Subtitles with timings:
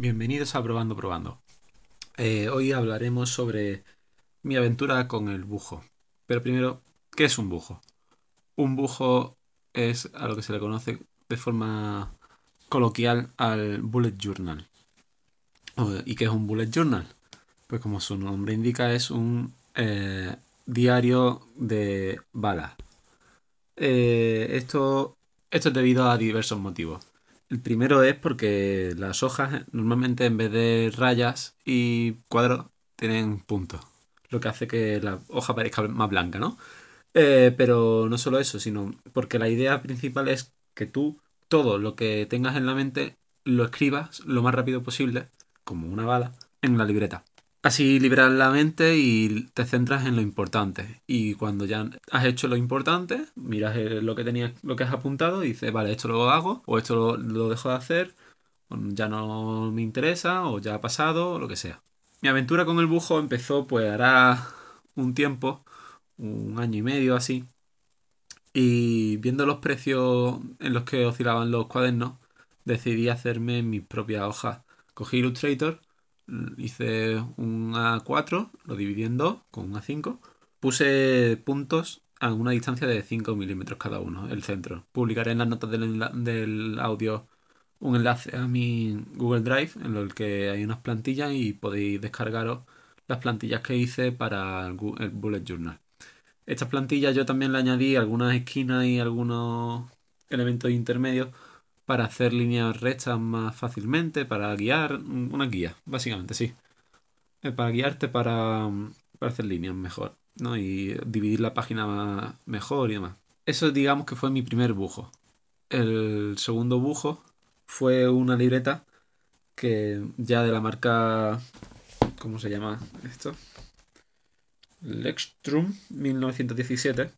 [0.00, 1.40] Bienvenidos a Probando Probando.
[2.18, 3.82] Eh, hoy hablaremos sobre
[4.44, 5.84] mi aventura con el bujo.
[6.24, 6.82] Pero primero,
[7.16, 7.80] ¿qué es un bujo?
[8.54, 9.36] Un bujo
[9.72, 12.14] es a lo que se le conoce de forma
[12.68, 14.68] coloquial al bullet journal.
[16.04, 17.08] ¿Y qué es un bullet journal?
[17.66, 22.76] Pues como su nombre indica, es un eh, diario de balas.
[23.74, 25.16] Eh, esto,
[25.50, 27.07] esto es debido a diversos motivos.
[27.48, 33.80] El primero es porque las hojas normalmente en vez de rayas y cuadros tienen puntos,
[34.28, 36.58] lo que hace que la hoja parezca más blanca, ¿no?
[37.14, 41.96] Eh, pero no solo eso, sino porque la idea principal es que tú todo lo
[41.96, 45.30] que tengas en la mente lo escribas lo más rápido posible,
[45.64, 47.24] como una bala, en la libreta.
[47.62, 51.02] Así liberas la mente y te centras en lo importante.
[51.06, 55.42] Y cuando ya has hecho lo importante, miras lo que tenías, lo que has apuntado
[55.42, 58.14] y dices, vale, esto lo hago, o esto lo, dejo de hacer,
[58.68, 61.82] o ya no me interesa, o ya ha pasado, o lo que sea.
[62.22, 64.48] Mi aventura con el bujo empezó pues hará
[64.94, 65.64] un tiempo,
[66.18, 67.44] un año y medio así.
[68.52, 72.14] Y viendo los precios en los que oscilaban los cuadernos,
[72.64, 74.64] decidí hacerme mi propia hoja.
[74.94, 75.80] Cogí Illustrator
[76.56, 80.18] hice un A4, lo dividí en dos con un A5.
[80.60, 84.86] Puse puntos a una distancia de 5 milímetros cada uno, el centro.
[84.92, 87.28] Publicaré en las notas del, audio
[87.80, 92.60] un enlace a mi Google Drive en el que hay unas plantillas y podéis descargaros
[93.06, 95.80] las plantillas que hice para el Bullet Journal.
[96.46, 99.90] Estas plantillas yo también le añadí algunas esquinas y algunos
[100.30, 101.28] elementos intermedios
[101.88, 106.52] para hacer líneas rectas más fácilmente, para guiar, una guía, básicamente, sí.
[107.42, 108.68] Eh, para guiarte para,
[109.18, 110.58] para hacer líneas mejor, ¿no?
[110.58, 113.14] Y dividir la página mejor y demás.
[113.46, 115.10] Eso digamos que fue mi primer bujo.
[115.70, 117.24] El segundo bujo
[117.64, 118.84] fue una libreta
[119.54, 121.40] que ya de la marca...
[122.18, 123.34] ¿Cómo se llama esto?
[124.82, 127.10] Lextrum 1917.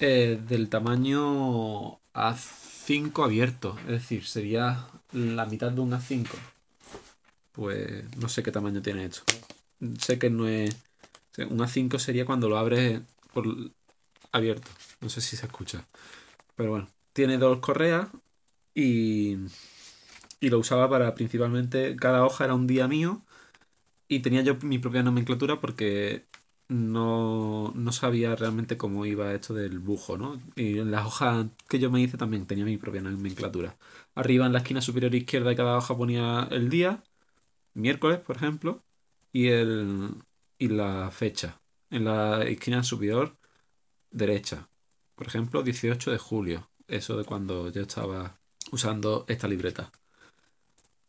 [0.00, 6.26] Eh, del tamaño A5 5 abierto, es decir, sería la mitad de un A5.
[7.52, 9.24] Pues no sé qué tamaño tiene esto.
[9.98, 10.74] Sé que no es.
[11.36, 13.02] Un A5 sería cuando lo abres
[13.34, 13.44] por
[14.32, 14.70] abierto.
[15.02, 15.86] No sé si se escucha.
[16.56, 18.08] Pero bueno, tiene dos correas
[18.74, 19.36] y,
[20.40, 21.94] y lo usaba para principalmente.
[21.94, 23.20] Cada hoja era un día mío
[24.08, 26.24] y tenía yo mi propia nomenclatura porque
[26.68, 30.40] no, no, sabía realmente cómo iba esto del bujo, ¿no?
[30.54, 33.76] Y en las hojas que yo me hice también tenía mi propia nomenclatura.
[34.14, 37.02] Arriba en la esquina superior izquierda de cada hoja ponía el día,
[37.74, 38.82] miércoles, por ejemplo,
[39.32, 40.14] y, el,
[40.58, 41.60] y la fecha.
[41.90, 43.36] En la esquina superior
[44.10, 44.68] derecha,
[45.14, 46.70] por ejemplo, 18 de julio.
[46.88, 48.38] Eso de cuando yo estaba
[48.72, 49.92] usando esta libreta.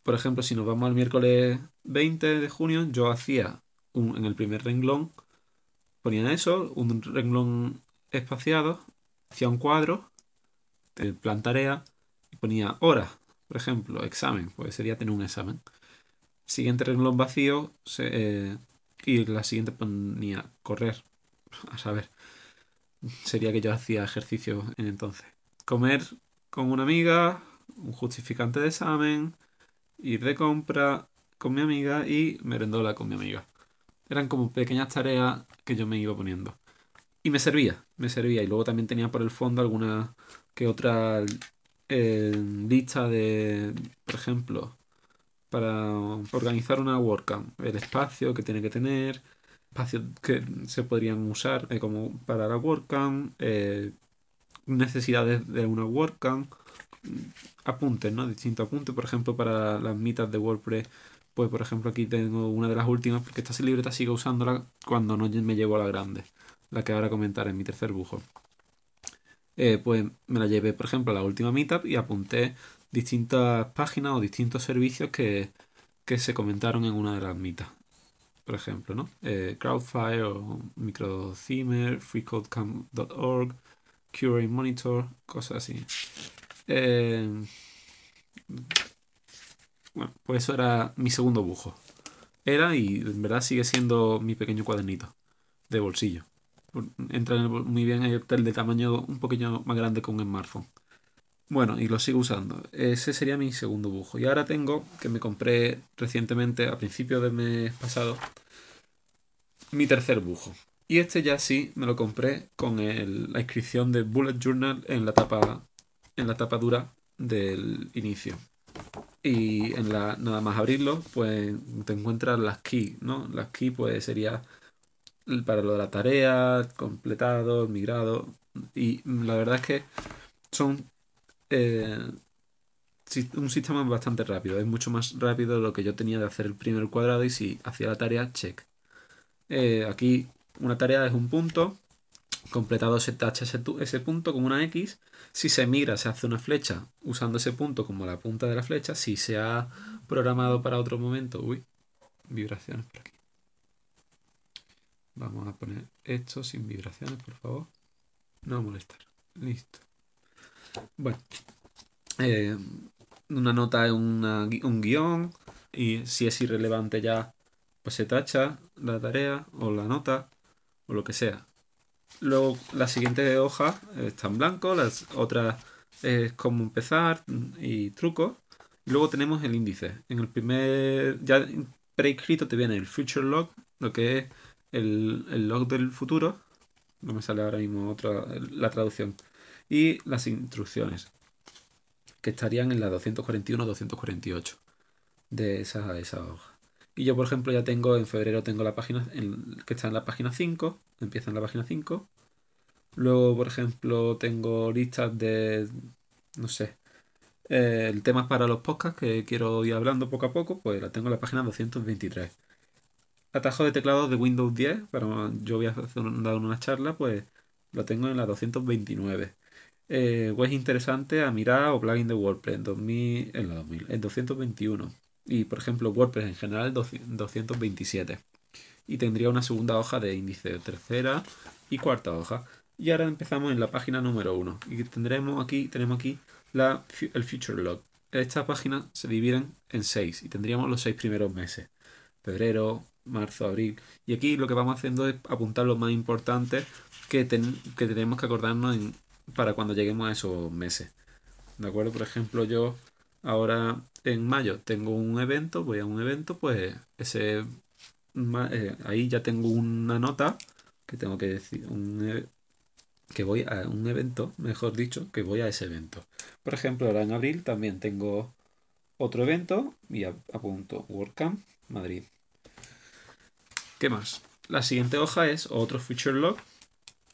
[0.04, 3.62] Por ejemplo, si nos vamos al miércoles 20 de junio, yo hacía
[3.94, 5.14] un, en el primer renglón
[6.02, 8.80] ponía eso, un renglón espaciado,
[9.30, 10.12] hacía un cuadro
[10.96, 11.84] de plan tarea
[12.32, 13.10] y ponía hora,
[13.48, 15.62] por ejemplo, examen, pues sería tener un examen.
[16.46, 18.58] Siguiente renglón vacío eh,
[19.06, 21.04] y la siguiente ponía correr,
[21.72, 22.10] a saber,
[23.24, 25.26] sería que yo hacía ejercicio en entonces.
[25.66, 26.04] Comer
[26.50, 27.44] con una amiga,
[27.78, 29.36] un justificante de examen,
[29.98, 33.48] ir de compra con mi amiga y merendola con mi amiga.
[34.10, 36.58] Eran como pequeñas tareas que yo me iba poniendo.
[37.24, 38.44] Y me servía, me servía.
[38.44, 40.16] Y luego también tenía por el fondo alguna
[40.54, 41.24] que otra
[41.90, 42.34] eh,
[42.68, 43.74] lista de,
[44.06, 44.78] por ejemplo,
[45.50, 45.92] para
[46.32, 47.60] organizar una WordCamp.
[47.62, 49.22] El espacio que tiene que tener,
[49.72, 53.94] espacios que se podrían usar eh, como para la WordCamp, eh,
[54.66, 56.54] necesidades de una WordCamp,
[57.66, 58.28] apuntes, ¿no?
[58.28, 60.88] Distintos apuntes, por ejemplo, para las mitas de WordPress
[61.40, 65.16] pues por ejemplo aquí tengo una de las últimas, porque esta libreta sigo usándola cuando
[65.16, 66.26] no me llevo a la grande,
[66.70, 68.22] la que ahora comentaré en mi tercer bujo.
[69.56, 72.56] Eh, pues me la llevé, por ejemplo, a la última meetup y apunté
[72.92, 75.52] distintas páginas o distintos servicios que,
[76.18, 77.72] se comentaron en una de las meetups.
[78.44, 79.10] Por ejemplo, ¿no?
[79.22, 83.56] Eh, Crowdfire o MicroThemer, FreeCodeCamp.org,
[84.12, 85.86] Curate Monitor, cosas así.
[86.68, 87.30] Eh,
[90.00, 91.76] bueno, pues eso era mi segundo bujo.
[92.46, 95.14] Era y en verdad sigue siendo mi pequeño cuadernito
[95.68, 96.24] de bolsillo.
[97.10, 100.68] Entra muy bien el de tamaño un poquito más grande que un smartphone.
[101.50, 102.64] Bueno, y lo sigo usando.
[102.72, 104.18] Ese sería mi segundo bujo.
[104.20, 108.18] Y ahora tengo, que me compré recientemente, a principios del mes pasado,
[109.72, 110.56] mi tercer bujo.
[110.88, 115.12] Y este ya sí me lo compré con la inscripción de Bullet Journal en la
[115.12, 115.68] tapa,
[116.16, 118.38] en la tapa dura del inicio.
[119.24, 121.54] Y en la, nada más abrirlo, pues
[121.86, 123.28] te encuentras las key, ¿no?
[123.34, 124.42] Las key pues sería
[125.46, 128.28] para lo de la tarea, completado, migrado.
[128.76, 129.84] Y la verdad es que
[130.52, 130.90] son
[131.50, 131.98] eh,
[133.36, 134.60] un sistema bastante rápido.
[134.60, 137.60] Es mucho más rápido lo que yo tenía de hacer el primer cuadrado y si
[137.64, 138.64] hacía la tarea, check.
[139.50, 140.28] Eh, aquí
[140.60, 141.78] una tarea es un punto,
[142.52, 145.00] completado se tacha ese, ese, punto con una X.
[145.32, 148.64] Si se mira, se hace una flecha usando ese punto como la punta de la
[148.64, 148.96] flecha.
[148.96, 149.70] Si se ha
[150.08, 151.64] programado para otro momento, uy,
[152.30, 153.12] vibraciones por aquí.
[155.16, 157.68] Vamos a poner esto sin vibraciones, por favor.
[158.44, 159.00] No molestar.
[159.36, 159.80] Listo.
[160.98, 161.18] Bueno,
[162.20, 162.58] eh,
[163.30, 165.32] una nota es un guion
[165.72, 167.34] y si es irrelevante ya,
[167.84, 170.30] pues se tacha la tarea o la nota
[170.88, 171.49] o lo que sea.
[172.22, 175.64] Luego la siguiente hoja está en blanco, las otras
[176.02, 177.24] es cómo empezar
[177.60, 178.34] y trucos.
[178.86, 180.04] Luego tenemos el índice.
[180.10, 181.46] En el primer, ya
[181.96, 184.26] preescrito te viene el future log, lo que es
[184.72, 186.40] el, el log del futuro.
[187.02, 189.16] No me sale ahora mismo otra, la traducción.
[189.70, 191.08] Y las instrucciones
[192.22, 194.56] que estarían en la 241-248
[195.30, 196.49] de esa, esa hoja.
[197.00, 199.08] Y yo, por ejemplo, ya tengo en febrero tengo la página
[199.66, 202.10] que está en la página 5, empieza en la página 5.
[202.96, 205.70] Luego, por ejemplo, tengo listas de,
[206.38, 206.78] no sé,
[207.50, 210.92] eh, el tema para los podcasts que quiero ir hablando poco a poco, pues la
[210.92, 212.38] tengo en la página 223.
[213.34, 217.26] Atajo de teclado de Windows 10, para yo voy a hacer una charla, pues
[217.72, 219.36] lo tengo en la 229
[219.90, 224.02] eh, web interesante a mirar o plugin de WordPress en, 2000, en, la 2000, en
[224.02, 224.92] 221.
[225.30, 228.18] Y por ejemplo, WordPress en general 227.
[228.88, 231.24] Y tendría una segunda hoja de índice, tercera
[231.70, 232.46] y cuarta hoja.
[232.80, 234.60] Y ahora empezamos en la página número 1.
[234.72, 236.18] Y tendremos aquí, tenemos aquí
[236.52, 236.84] la,
[237.14, 237.84] el Future Log.
[238.12, 241.70] Esta página se divide en 6 y tendríamos los 6 primeros meses.
[242.24, 243.80] Febrero, marzo, abril.
[244.08, 246.66] Y aquí lo que vamos haciendo es apuntar lo más importante
[247.08, 248.76] que, que tenemos que acordarnos
[249.36, 250.92] para cuando lleguemos a esos meses.
[251.60, 251.92] ¿De acuerdo?
[251.92, 252.76] Por ejemplo, yo
[253.24, 257.44] ahora en mayo tengo un evento, voy a un evento, pues ese
[258.52, 260.38] eh, ahí ya tengo una nota
[260.86, 261.66] que tengo que decir
[262.02, 262.26] e,
[263.14, 266.06] que voy a un evento, mejor dicho, que voy a ese evento.
[266.44, 268.34] Por ejemplo, ahora en abril también tengo
[268.98, 272.04] otro evento y apunto WordCamp Madrid.
[273.78, 274.22] ¿Qué más?
[274.48, 276.38] La siguiente hoja es otro feature log.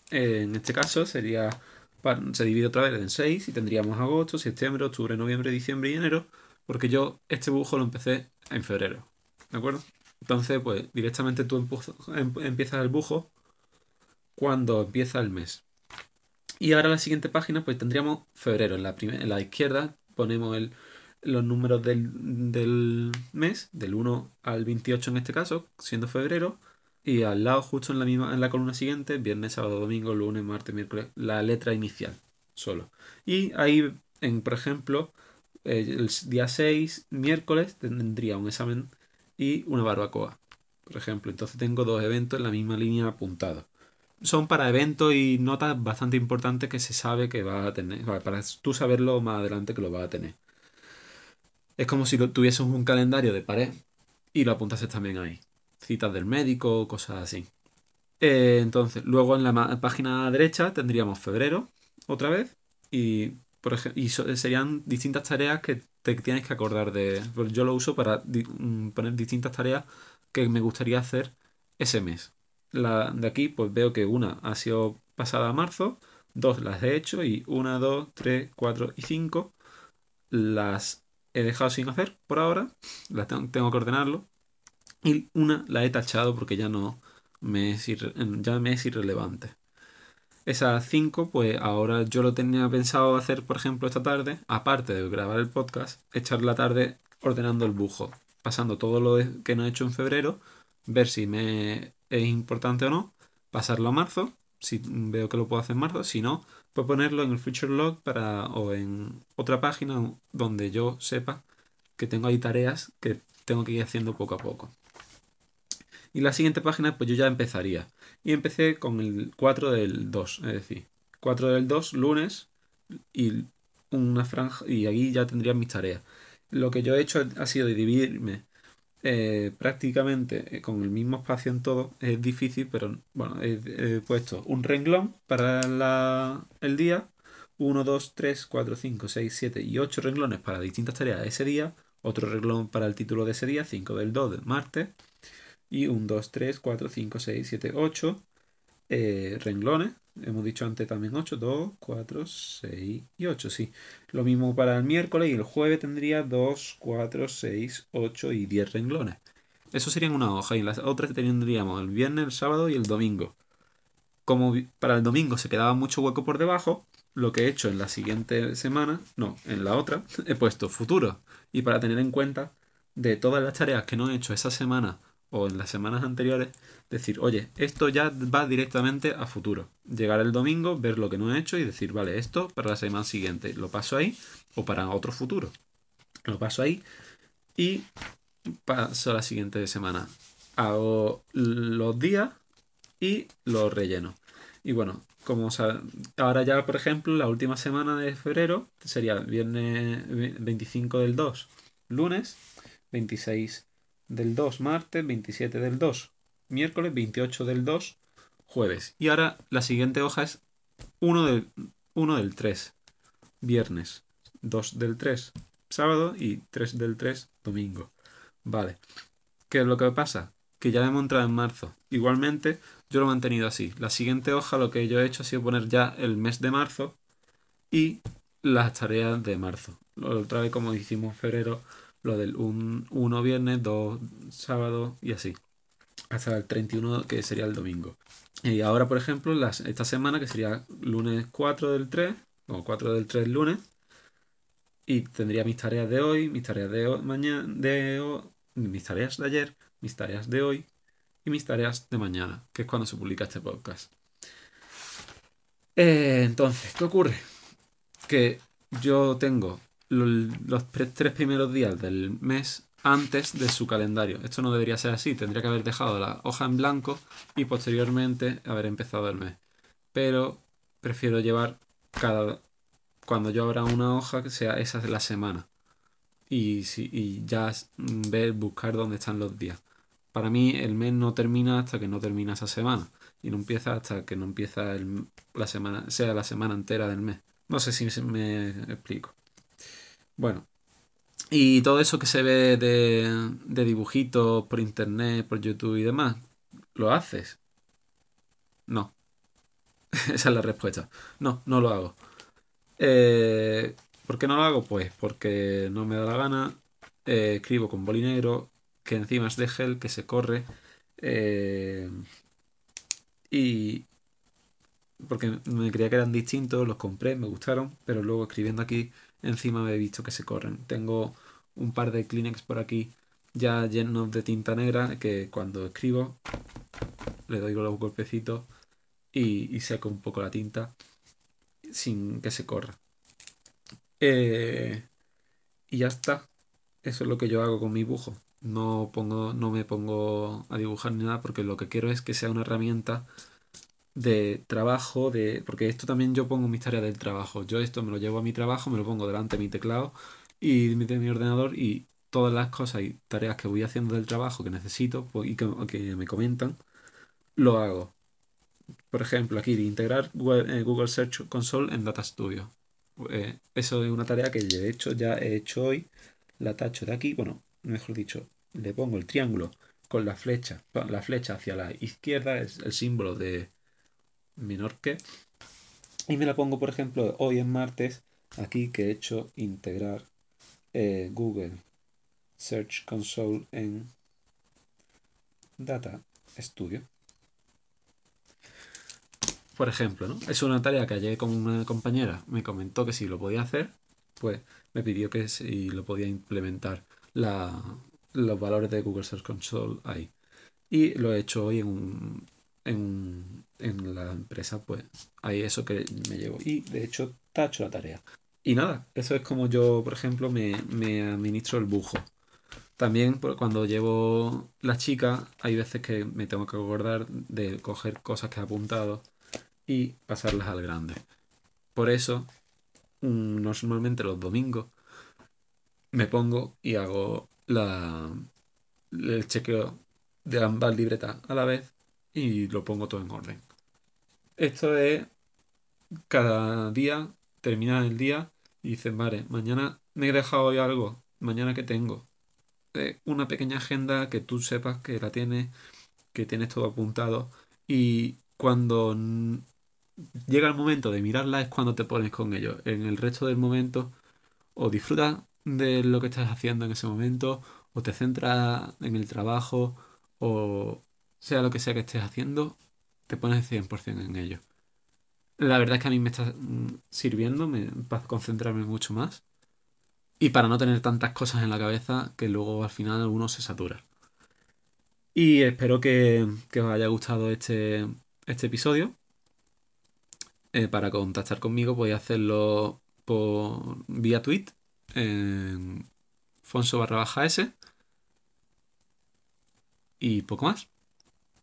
[0.10, 1.50] En este caso sería
[2.34, 6.28] se divide otra vez en 6 y tendríamos agosto, septiembre, octubre, noviembre, diciembre y enero,
[6.66, 9.08] porque yo este dibujo lo empecé en febrero,
[9.52, 9.84] ¿de acuerdo?
[10.22, 11.58] Entonces, pues directamente tú
[12.16, 13.32] em, empiezas el bujo
[14.36, 15.64] cuando empieza el mes.
[16.60, 18.76] Y ahora la siguiente página, pues tendríamos febrero.
[18.76, 20.72] En la, en la izquierda ponemos el,
[21.22, 26.60] los números del, del mes, del 1 al 28 en este caso, siendo febrero.
[27.06, 30.44] Y al lado, justo en la misma, en la columna siguiente, viernes, sábado, domingo, lunes,
[30.44, 32.20] martes, miércoles, la letra inicial,
[32.56, 32.92] solo.
[33.26, 35.14] Y ahí, en, por ejemplo,
[35.66, 38.90] eh, el día 6, miércoles, tendría un examen
[39.38, 40.40] y una barbacoa.
[40.84, 43.66] Por ejemplo, entonces tengo dos eventos en la misma línea apuntados.
[44.22, 48.06] Son para eventos y notas bastante importantes que se sabe que va a tener.
[48.24, 50.36] Para tú saberlo más adelante que lo va a tener.
[51.78, 53.74] Es como si tuvieses un calendario de pared
[54.34, 55.40] y lo apuntases también ahí
[55.86, 57.48] citas del médico, cosas así.
[58.20, 61.70] Eh, entonces, luego en la página derecha tendríamos febrero,
[62.08, 62.58] otra vez,
[62.92, 67.22] y, por y serían distintas tareas que te tienes que acordar de.
[67.36, 69.86] Pues yo lo uso para mm, poner distintas tareas
[70.32, 71.36] que me gustaría hacer
[71.80, 72.34] ese mes.
[72.72, 76.00] La de aquí, pues veo que una ha sido pasada a marzo,
[76.34, 79.54] dos las he hecho y una, dos, tres, cuatro y cinco
[80.30, 82.70] las he dejado sin hacer por ahora.
[83.10, 84.28] Las tengo que ordenarlo
[85.06, 87.00] y una la he tachado porque ya no
[87.40, 87.86] me es,
[88.42, 89.56] ya me es irrelevante.
[90.46, 95.10] Esas cinco, pues ahora yo lo tenía pensado hacer, por ejemplo, esta tarde, aparte de
[95.10, 99.70] grabar el podcast, echar la tarde ordenando el bujo, pasando todo lo que no he
[99.70, 100.40] hecho en febrero,
[100.86, 103.14] ver si me es importante o no,
[103.52, 107.24] pasarlo a marzo, si veo que lo puedo hacer en marzo, si no, pues ponerlo
[107.24, 111.44] en el future log para, o en otra página donde yo sepa
[111.98, 114.72] que tengo ahí tareas que tengo que ir haciendo poco a poco.
[116.16, 117.88] Y la siguiente página, pues yo ya empezaría.
[118.24, 120.88] Y empecé con el 4 del 2, es decir,
[121.20, 122.48] 4 del 2, lunes,
[123.14, 123.46] y
[123.90, 126.02] una franja, y ahí ya tendría mis tareas.
[126.52, 128.46] Lo que yo he hecho ha sido dividirme
[129.04, 131.94] eh, prácticamente eh, con el mismo espacio en todo.
[132.00, 137.10] Es difícil, pero bueno, he, puesto un renglón para la, el día.
[137.58, 141.76] 1, 2, 3, 4, 5, 6, 7 y 8 renglones para distintas tareas ese día.
[142.02, 144.90] otro renglón para el título de ese día, 5 del 2 del martes,
[145.70, 148.22] y un 2, 3, 4, 5, 6, 7, 8
[148.90, 149.94] renglones.
[150.22, 153.72] Hemos dicho antes también 8, 2, 4, 6 y 8, sí.
[154.12, 158.74] Lo mismo para el miércoles y el jueves tendría 2, 4, 6, 8 y 10
[158.74, 159.18] renglones.
[159.74, 163.36] Eso serían una hoja y las otras tendríamos el viernes, el sábado y el domingo.
[164.24, 167.78] Como para el domingo se quedaba mucho hueco por debajo, lo que he hecho en
[167.78, 171.22] la siguiente semana, no, en la otra, he puesto futuro.
[171.52, 172.54] Y para tener en cuenta
[172.96, 175.00] de todas las tareas que no he hecho esa semana
[175.36, 176.48] o en las semanas anteriores,
[176.90, 179.68] decir, oye, esto ya va directamente a futuro.
[179.84, 182.76] Llegar el domingo, ver lo que no he hecho y decir, vale, esto para la
[182.78, 184.18] semana siguiente lo paso ahí
[184.56, 185.52] o para otro futuro.
[186.24, 186.82] Lo paso ahí
[187.58, 187.84] y
[188.64, 190.08] paso la siguiente semana.
[190.56, 192.30] Hago los días
[193.02, 194.16] y los relleno.
[194.64, 195.50] Y bueno, como
[196.16, 200.06] ahora ya, por ejemplo, la última semana de febrero sería viernes
[200.40, 201.50] 25 del 2,
[201.90, 202.38] lunes,
[202.94, 203.66] 26
[204.08, 206.12] del 2, martes, 27 del 2,
[206.50, 207.98] miércoles, 28 del 2,
[208.46, 208.96] jueves.
[209.00, 210.42] Y ahora la siguiente hoja es
[211.00, 211.48] 1 del,
[211.94, 212.74] 1 del 3,
[213.42, 214.04] viernes,
[214.42, 215.34] 2 del 3,
[215.70, 217.92] sábado y 3 del 3, domingo.
[218.44, 218.78] Vale.
[219.50, 220.34] ¿Qué es lo que pasa?
[220.60, 221.76] Que ya hemos entrado en marzo.
[221.90, 222.60] Igualmente,
[222.90, 223.74] yo lo he mantenido así.
[223.78, 226.52] La siguiente hoja lo que yo he hecho ha sido poner ya el mes de
[226.52, 226.96] marzo
[227.72, 228.02] y
[228.42, 229.78] las tareas de marzo.
[230.02, 231.62] Otra vez como hicimos en febrero,
[232.06, 235.34] lo del 1 viernes, 2 sábado y así.
[236.10, 237.98] Hasta el 31 que sería el domingo.
[238.44, 242.16] Y ahora, por ejemplo, las, esta semana que sería lunes 4 del 3,
[242.48, 243.58] o 4 del 3 lunes.
[244.86, 248.22] Y tendría mis tareas de hoy, mis tareas de mañana, de
[248.54, 250.66] mis tareas de ayer, mis tareas de hoy
[251.26, 253.92] y mis tareas de mañana, que es cuando se publica este podcast.
[255.76, 257.16] Eh, entonces, ¿qué ocurre?
[258.08, 258.40] Que
[258.80, 259.60] yo tengo
[259.90, 264.20] los tres primeros días del mes antes de su calendario.
[264.24, 267.00] Esto no debería ser así, tendría que haber dejado la hoja en blanco
[267.36, 269.36] y posteriormente haber empezado el mes.
[269.92, 270.40] Pero
[270.82, 271.60] prefiero llevar
[271.92, 272.42] cada...
[273.06, 275.48] Cuando yo abra una hoja que sea esa de la semana.
[276.30, 279.62] Y, si, y ya ver, buscar dónde están los días.
[280.12, 282.88] Para mí el mes no termina hasta que no termina esa semana.
[283.22, 284.76] Y no empieza hasta que no empieza
[285.34, 287.20] la semana, sea la semana entera del mes.
[287.48, 289.16] No sé si me explico.
[290.18, 290.48] Bueno,
[291.30, 296.18] y todo eso que se ve de, dibujitos por internet, por YouTube y demás,
[296.76, 297.40] ¿lo haces?
[298.68, 298.94] No.
[300.14, 300.90] Esa es la respuesta.
[301.20, 301.96] No, no lo hago.
[302.80, 303.76] Eh,
[304.08, 304.64] ¿Por qué no lo hago?
[304.64, 306.60] Pues porque no me da la gana.
[307.06, 308.50] Eh, escribo con boli negro,
[308.84, 310.46] que encima es de gel, que se corre.
[310.98, 311.90] Eh,
[313.30, 313.86] y
[315.08, 318.92] porque me creía que eran distintos, los compré, me gustaron, pero luego escribiendo aquí
[319.26, 320.66] encima me he visto que se corren.
[320.66, 321.14] Tengo
[321.56, 322.94] un par de Kleenex por aquí
[323.36, 326.18] ya llenos de tinta negra que cuando escribo
[327.28, 328.44] le doy los golpecitos
[329.12, 330.76] y, y seco un poco la tinta
[331.72, 332.78] sin que se corra.
[334.00, 334.88] Eh,
[335.70, 336.30] y ya está.
[336.84, 338.14] Eso es lo que yo hago con mi dibujo.
[338.42, 342.14] No, pongo, no me pongo a dibujar ni nada porque lo que quiero es que
[342.14, 343.06] sea una herramienta
[343.96, 347.44] de trabajo, de porque esto también yo pongo mis tareas del trabajo.
[347.44, 349.94] Yo esto me lo llevo a mi trabajo, me lo pongo delante de mi teclado
[350.40, 354.44] y de mi ordenador y todas las cosas y tareas que voy haciendo del trabajo
[354.44, 356.58] que necesito pues, y que, me comentan,
[357.36, 357.96] lo hago.
[358.90, 362.52] Por ejemplo, aquí de integrar eh, Google Search Console en Data Studio.
[363.10, 365.90] Eh, eso es una tarea que de hecho ya he hecho hoy.
[366.40, 369.52] La tacho de aquí, bueno, mejor dicho, le pongo el triángulo
[369.88, 373.50] con la flecha, la flecha hacia la izquierda es el símbolo de
[374.36, 374.98] menor que.
[376.08, 378.04] Y me la pongo, por ejemplo, hoy en martes,
[378.38, 380.06] aquí que he hecho integrar
[380.74, 381.54] eh, Google
[382.38, 383.88] Search Console en
[385.58, 386.02] Data
[386.38, 386.84] Studio.
[389.58, 390.20] Por ejemplo, ¿no?
[390.28, 393.72] Es una tarea que ayer con una compañera me comentó que si lo podía hacer,
[394.20, 394.42] pues
[394.74, 400.12] me pidió que si lo podía implementar los valores de Google Search Console ahí.
[400.70, 402.28] Y lo he hecho hoy en, un,
[402.66, 404.84] en, en la empresa, pues
[405.22, 406.38] ahí eso que me llevo.
[406.44, 408.02] Y de hecho, tacho la tarea.
[408.44, 410.54] Y nada, eso es como yo, por ejemplo, me,
[411.02, 411.98] administro el bujo.
[412.78, 418.30] También cuando llevo la chica, hay veces que me tengo que acordar de coger cosas
[418.30, 419.02] que he apuntado
[419.66, 420.94] y pasarlas al grande.
[421.74, 422.28] Por eso,
[423.02, 424.68] mm, normalmente los domingos
[425.92, 428.12] me pongo y hago la,
[428.92, 429.80] el chequeo
[430.24, 431.75] de ambas libretas a la vez
[432.16, 433.44] y lo pongo todo en orden.
[434.38, 435.08] Esto es
[436.08, 438.32] cada día, terminar el día
[438.62, 441.04] y dicen, vale, mañana me he dejado hoy algo.
[441.20, 442.08] mañana que tengo.
[442.74, 445.50] Eh, una pequeña agenda que tú sepas que la tienes,
[446.14, 447.32] que tienes todo apuntado
[447.68, 448.96] y cuando
[450.28, 452.58] llega el momento de mirarla es cuando te pones con ello.
[452.66, 453.92] En el resto del momento
[454.54, 457.42] o disfrutas de lo que estás haciendo en ese momento
[457.74, 459.78] o te centras en el trabajo
[460.20, 460.84] o
[461.20, 462.58] sea lo que sea que estés haciendo,
[463.08, 464.40] te pones 100% en ello.
[465.38, 469.24] La verdad es que a mí me está mm, sirviendo me, para concentrarme mucho más
[470.20, 473.42] y para no tener tantas cosas en la cabeza que luego al final uno se
[473.42, 473.84] satura.
[475.14, 477.88] Y espero que, que os haya gustado este,
[478.26, 478.96] este episodio.
[480.54, 484.46] Eh, para contactar conmigo podéis hacerlo por vía tweet
[484.94, 485.86] en
[486.42, 487.52] Fonso barra baja S
[490.00, 490.70] y poco más.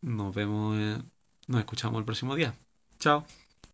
[0.03, 1.03] Nos vemos, eh,
[1.49, 2.55] nos escuchamos el próximo día.
[2.99, 3.25] Chao.